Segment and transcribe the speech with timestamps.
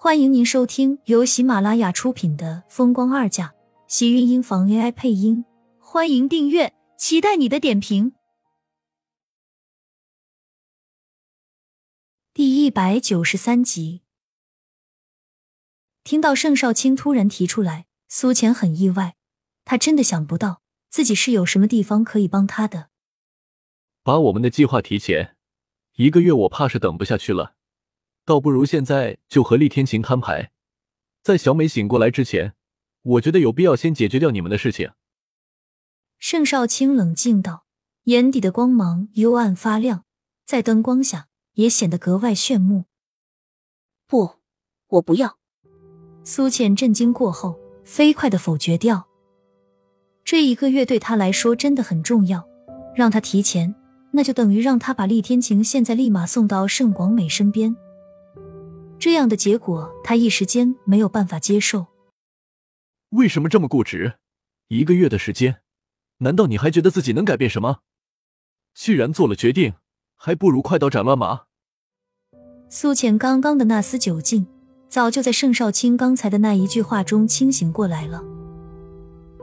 [0.00, 3.48] 欢迎您收听由喜马拉雅出品的《风光二嫁》，
[3.88, 5.44] 喜运音房 AI 配音。
[5.80, 8.12] 欢迎订阅，期待你的点评。
[12.32, 14.02] 第一百九十三集，
[16.04, 19.16] 听到盛少卿突然提出来，苏浅很意外，
[19.64, 22.90] 他真的想不到自己是有什么地方可以帮他的。
[24.04, 25.36] 把我们的计划提前
[25.96, 27.56] 一个月，我怕是等不下去了。
[28.28, 30.50] 倒不如现在就和厉天晴摊牌，
[31.22, 32.52] 在小美醒过来之前，
[33.00, 34.90] 我觉得有必要先解决掉你们的事情。
[36.18, 37.64] 盛少卿冷静道，
[38.04, 40.04] 眼底的光芒幽暗发亮，
[40.44, 42.84] 在灯光下也显得格外炫目。
[44.06, 44.32] 不，
[44.88, 45.38] 我不要。
[46.22, 49.08] 苏浅震惊过后，飞快的否决掉。
[50.22, 52.46] 这一个月对他来说真的很重要，
[52.94, 53.74] 让他提前，
[54.10, 57.74] 那就等于让他把厉天晴现在立马送到盛广美身边。
[58.98, 61.86] 这样的结果，他一时间没有办法接受。
[63.10, 64.14] 为什么这么固执？
[64.68, 65.62] 一个月的时间，
[66.18, 67.78] 难道你还觉得自己能改变什么？
[68.74, 69.74] 既然做了决定，
[70.16, 71.42] 还不如快刀斩乱麻。
[72.68, 74.46] 苏浅刚刚的那丝酒劲，
[74.88, 78.22] 早就在盛少卿刚才的那一句话中清醒过来了。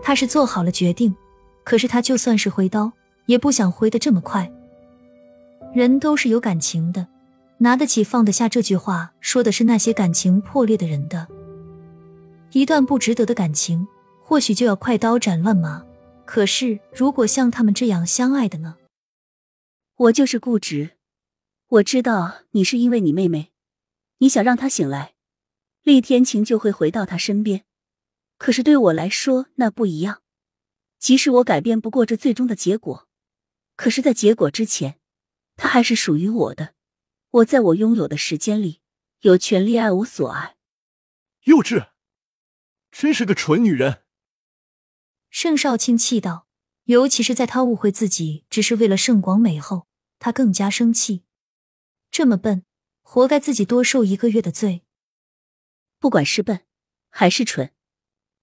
[0.03, 1.15] 他是做好了决定，
[1.63, 2.91] 可是他就算是挥刀，
[3.25, 4.51] 也不想挥得这么快。
[5.73, 7.07] 人都是有感情的。
[7.65, 11.27] 拿得起放得下这句话，说的是那些感情破裂的人的。
[12.51, 13.87] 一段不值得的感情，
[14.21, 15.83] 或许就要快刀斩乱麻。
[16.25, 18.75] 可是，如果像他们这样相爱的呢？
[19.95, 20.91] 我就是固执。
[21.67, 23.51] 我知道你是因为你妹妹，
[24.19, 25.15] 你想让她醒来，
[25.81, 27.63] 厉天晴就会回到她身边。
[28.37, 30.21] 可是对我来说，那不一样。
[30.99, 33.07] 即使我改变不过这最终的结果，
[33.75, 34.99] 可是，在结果之前，
[35.57, 36.74] 他还是属于我的。
[37.35, 38.79] 我在我拥有的时间里，
[39.21, 40.55] 有权利爱我所爱。
[41.43, 41.89] 幼稚，
[42.91, 44.03] 真是个蠢女人。
[45.29, 46.47] 盛少卿气道，
[46.85, 49.87] 尤其是在他误会自己只是为了盛广美后，
[50.17, 51.25] 他更加生气。
[52.09, 52.63] 这么笨，
[53.01, 54.83] 活该自己多受一个月的罪。
[55.99, 56.61] 不管是笨
[57.09, 57.73] 还是蠢，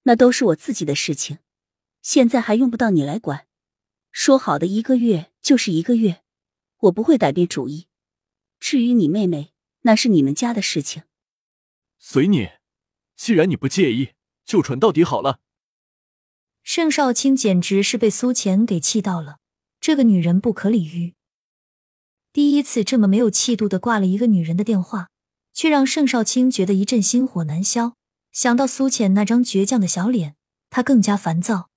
[0.02, 1.38] 那都是我自己的事情，
[2.02, 3.46] 现在还用不到你来管。
[4.10, 6.22] 说好的一个月就是一个月，
[6.80, 7.86] 我不会改变主意。
[8.62, 11.02] 至于你妹妹，那是你们家的事情，
[11.98, 12.50] 随你。
[13.16, 14.10] 既然你不介意，
[14.44, 15.40] 就蠢到底好了。
[16.62, 19.38] 盛少卿简直是被苏浅给气到了，
[19.80, 21.14] 这个女人不可理喻。
[22.32, 25.10] 第一次这么没有气度的挂了一个女人的电话，
[25.52, 27.96] 却让盛少卿觉得一阵心火难消。
[28.30, 30.36] 想到苏浅那张倔强的小脸，
[30.70, 31.68] 他更加烦躁。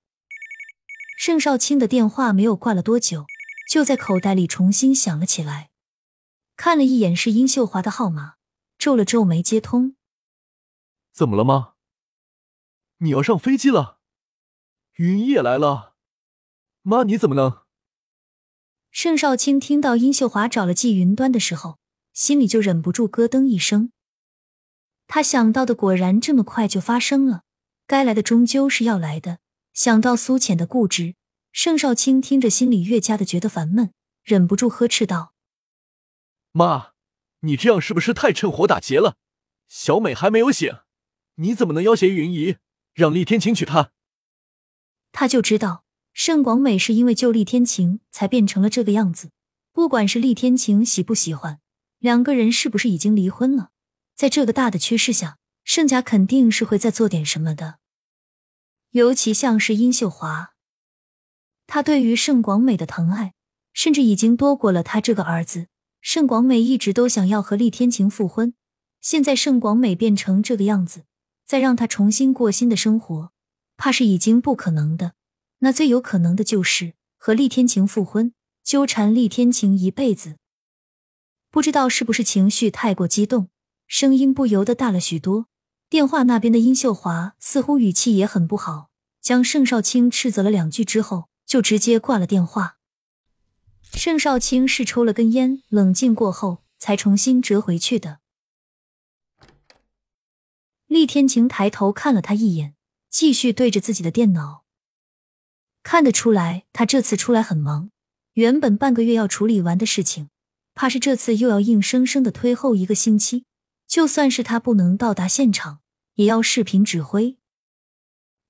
[1.18, 3.26] 盛少卿的电话没有挂了多久，
[3.68, 5.70] 就在口袋里重新响了起来。
[6.56, 8.36] 看了一眼是殷秀华的号码，
[8.78, 9.94] 皱了皱眉接通。
[11.12, 11.74] 怎么了吗？
[12.98, 13.98] 你要上飞机了？
[14.94, 15.94] 云也来了？
[16.80, 17.62] 妈，你怎么能？
[18.90, 21.78] 盛少卿听到殷秀华找了季云端的时候，
[22.14, 23.92] 心里就忍不住咯噔一声。
[25.06, 27.42] 他想到的果然这么快就发生了，
[27.86, 29.38] 该来的终究是要来的。
[29.74, 31.14] 想到苏浅的固执，
[31.52, 33.92] 盛少卿听着心里越加的觉得烦闷，
[34.24, 35.34] 忍不住呵斥道。
[36.56, 36.92] 妈，
[37.40, 39.18] 你这样是不是太趁火打劫了？
[39.68, 40.78] 小美还没有醒，
[41.34, 42.56] 你怎么能要挟云姨，
[42.94, 43.90] 让厉天晴娶她？
[45.12, 45.84] 他就知道
[46.14, 49.32] 盛广美是因为救厉天晴才变成了这个样子。
[49.72, 51.60] 不管是厉天晴喜不喜欢，
[51.98, 53.70] 两个人是不是已经离婚了，
[54.14, 57.80] 在这个大的趋势下，盛家肯定是会再做点什么的。
[58.92, 60.54] 尤其像是殷秀华，
[61.66, 63.34] 他对于盛广美的疼爱，
[63.74, 65.68] 甚至已经多过了他这个儿子。
[66.08, 68.54] 盛广美一直都想要和厉天晴复婚，
[69.00, 71.02] 现在盛广美变成这个样子，
[71.44, 73.32] 再让他重新过新的生活，
[73.76, 75.14] 怕是已经不可能的。
[75.58, 80.36] 那最有可能的就是和厉天晴复婚，纠缠厉天晴一辈子。
[81.50, 83.48] 不知道是不是情绪太过激动，
[83.88, 85.48] 声音不由得大了许多。
[85.90, 92.75] 电话那边的殷秀华似乎语气也很不好，将盛少卿斥责了两句之后，就直接挂了电话。
[93.96, 98.20] 盛少卿是抽了根烟，冷静过后才重新折回去的。
[100.86, 102.74] 厉天晴抬头看了他一眼，
[103.08, 104.64] 继续对着自己的电脑。
[105.82, 107.90] 看得出来，他这次出来很忙。
[108.34, 110.28] 原本半个月要处理完的事情，
[110.74, 113.46] 怕是这次又要硬生生的推后一个星期。
[113.88, 115.80] 就算是他不能到达现场，
[116.16, 117.38] 也要视频指挥，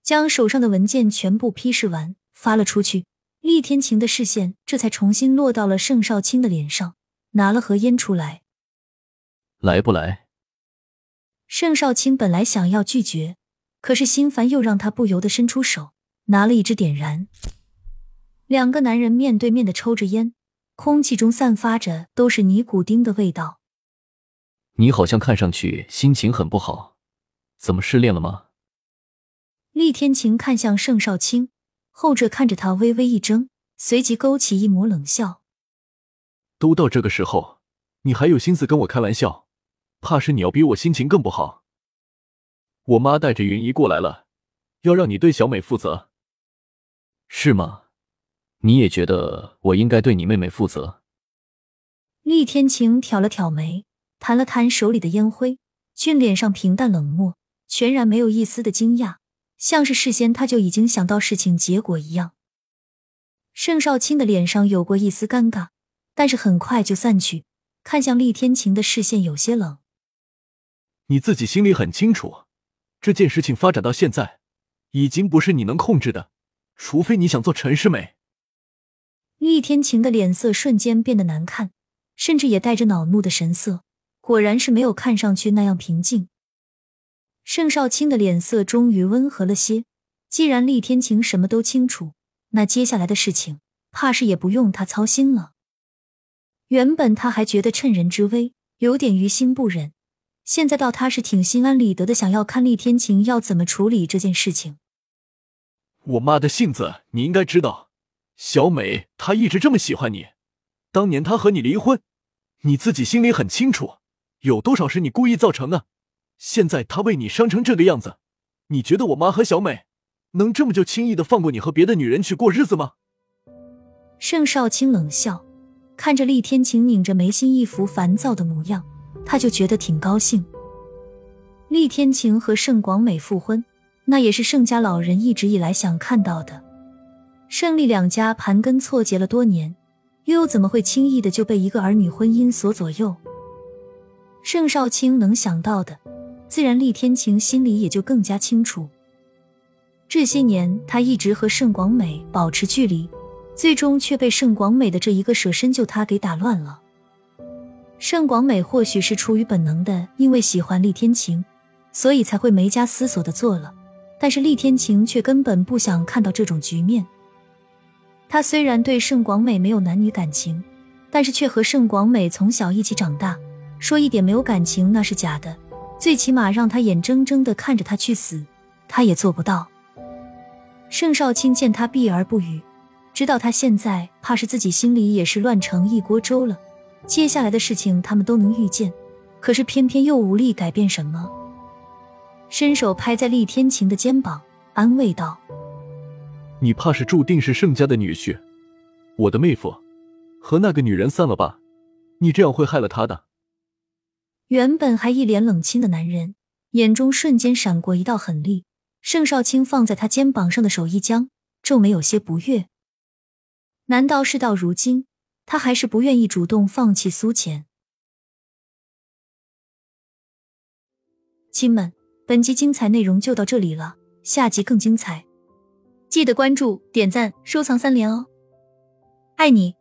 [0.03, 3.05] 将手上的文件全部批示完，发了出去。
[3.47, 6.97] 厉天晴的视线这才重新落到了盛少卿的脸上，
[7.31, 8.43] 拿了盒烟出来，
[9.61, 10.27] 来不来？
[11.47, 13.37] 盛少卿本来想要拒绝，
[13.81, 15.93] 可是心烦又让他不由得伸出手，
[16.25, 17.29] 拿了一支点燃。
[18.47, 20.35] 两个男人面对面的抽着烟，
[20.75, 23.61] 空气中散发着都是尼古丁的味道。
[24.79, 26.97] 你好像看上去心情很不好，
[27.57, 28.47] 怎么失恋了吗？
[29.71, 31.51] 厉天晴看向盛少卿，
[31.99, 33.49] 后者看着他微微一怔，
[33.79, 35.41] 随即勾起一抹冷笑。
[36.59, 37.63] 都到这个时候，
[38.03, 39.47] 你还有心思跟我开玩笑？
[40.03, 41.65] 怕是你要比我心情更不好。
[42.85, 44.27] 我妈带着云姨过来了，
[44.83, 46.11] 要让你对小美负责，
[47.29, 47.85] 是吗？
[48.59, 51.01] 你也觉得我应该对你妹妹负责？
[52.21, 53.87] 厉天晴挑了挑眉，
[54.19, 55.59] 弹了弹手里的烟灰，
[55.95, 59.17] 俊脸上平淡冷漠，全然没有一丝的惊讶，
[59.59, 62.33] 像是事先他就已经想到事情结果一样。
[63.53, 65.69] 盛少卿的脸上有过一丝尴尬，
[66.15, 67.45] 但是很快就散去，
[67.83, 69.79] 看向厉天晴的视线有些冷。
[71.07, 72.45] 你自己心里很清楚，
[73.01, 74.41] 这件事情发展到现在，
[74.91, 76.31] 已经不是你能控制的，
[76.75, 78.17] 除非你想做陈世美。
[79.39, 81.71] 厉天晴的脸色瞬间变得难看，
[82.17, 83.85] 甚至也带着恼怒的神色。
[84.21, 86.29] 果然是没有看上去那样平静。
[87.47, 89.85] 盛少卿的脸色终于温和了些。
[90.29, 92.11] 既然厉天晴什么都清楚，
[92.51, 93.61] 那接下来的事情
[93.93, 95.53] 怕是也不用他操心了。
[96.67, 99.93] 原本他还觉得趁人之危，有点于心不忍。
[100.45, 104.79] 现在倒他是挺心安理得的，想要看厉天晴要怎么处理这件事情。
[106.03, 107.91] 我妈的性子你应该知道。
[108.35, 110.27] 小美，她一直这么喜欢你。
[110.91, 112.03] 当年她和你离婚，
[112.63, 113.99] 你自己心里很清楚，
[114.41, 115.87] 有多少是你故意造成的。
[116.39, 118.17] 现在他为你伤成这个样子，
[118.69, 119.85] 你觉得我妈和小美
[120.33, 122.93] 能这么就轻易的放过你和别的女人去过日子吗？
[124.19, 125.45] 盛少卿冷笑，
[125.97, 128.83] 看着厉天晴拧着眉心一副烦躁的模样，
[129.25, 130.45] 他就觉得挺高兴。
[131.69, 133.65] 厉天晴和盛广美复婚，
[134.05, 136.63] 那也是盛家老人一直以来想看到的。
[137.49, 139.75] 胜利两家盘根错节了多年，
[140.25, 143.17] 又怎么会轻易的就被一个儿女婚姻所左右？
[144.43, 145.99] 盛少卿能想到的，
[146.49, 148.89] 自然厉天晴心里也就更加清楚。
[150.09, 153.09] 这些年，他一直和盛广美保持距离，
[153.55, 156.81] 最终却被盛广美的这一个舍身救他给打乱了。
[157.99, 161.45] 盛广美或许是出于本能的，因为喜欢厉天晴，
[161.93, 163.73] 所以才会没加思索的做了。
[164.21, 167.05] 但是厉天晴却根本不想看到这种局面。
[168.29, 170.63] 他虽然对盛广美没有男女感情，
[171.11, 173.37] 但是却和盛广美从小一起长大，
[173.79, 175.57] 说一点没有感情那是假的。
[175.99, 178.45] 最起码让他眼睁睁的看着他去死，
[178.87, 179.67] 他也做不到。
[180.89, 182.61] 盛少卿见他避而不语，
[183.13, 186.57] 知道他现在怕是自己心里也是乱成一锅粥了。
[187.07, 188.93] 接下来的事情他们都能预见，
[189.41, 191.31] 可是偏偏又无力改变什么。
[192.49, 194.41] 伸手拍在厉天晴的肩膀，
[194.75, 195.37] 安慰道。
[196.61, 198.39] 你怕是注定是盛家的女婿，
[199.17, 199.75] 我的妹夫，
[200.41, 201.59] 和那个女人散了吧，
[202.21, 203.26] 你这样会害了他的。
[204.49, 206.37] 原本还一脸冷清的男人，
[206.71, 208.65] 眼中瞬间闪过一道狠厉。
[209.01, 211.31] 盛少卿放在他肩膀上的手一僵，
[211.63, 212.67] 皱眉有些不悦。
[213.87, 215.07] 难道事到如今，
[215.45, 217.67] 他还是不愿意主动放弃苏浅？
[221.53, 221.93] 亲们，
[222.27, 225.25] 本集精彩内容就到这里了，下集更精彩。
[226.09, 228.27] 记得关注、点赞、收藏三连哦，
[229.37, 229.75] 爱你！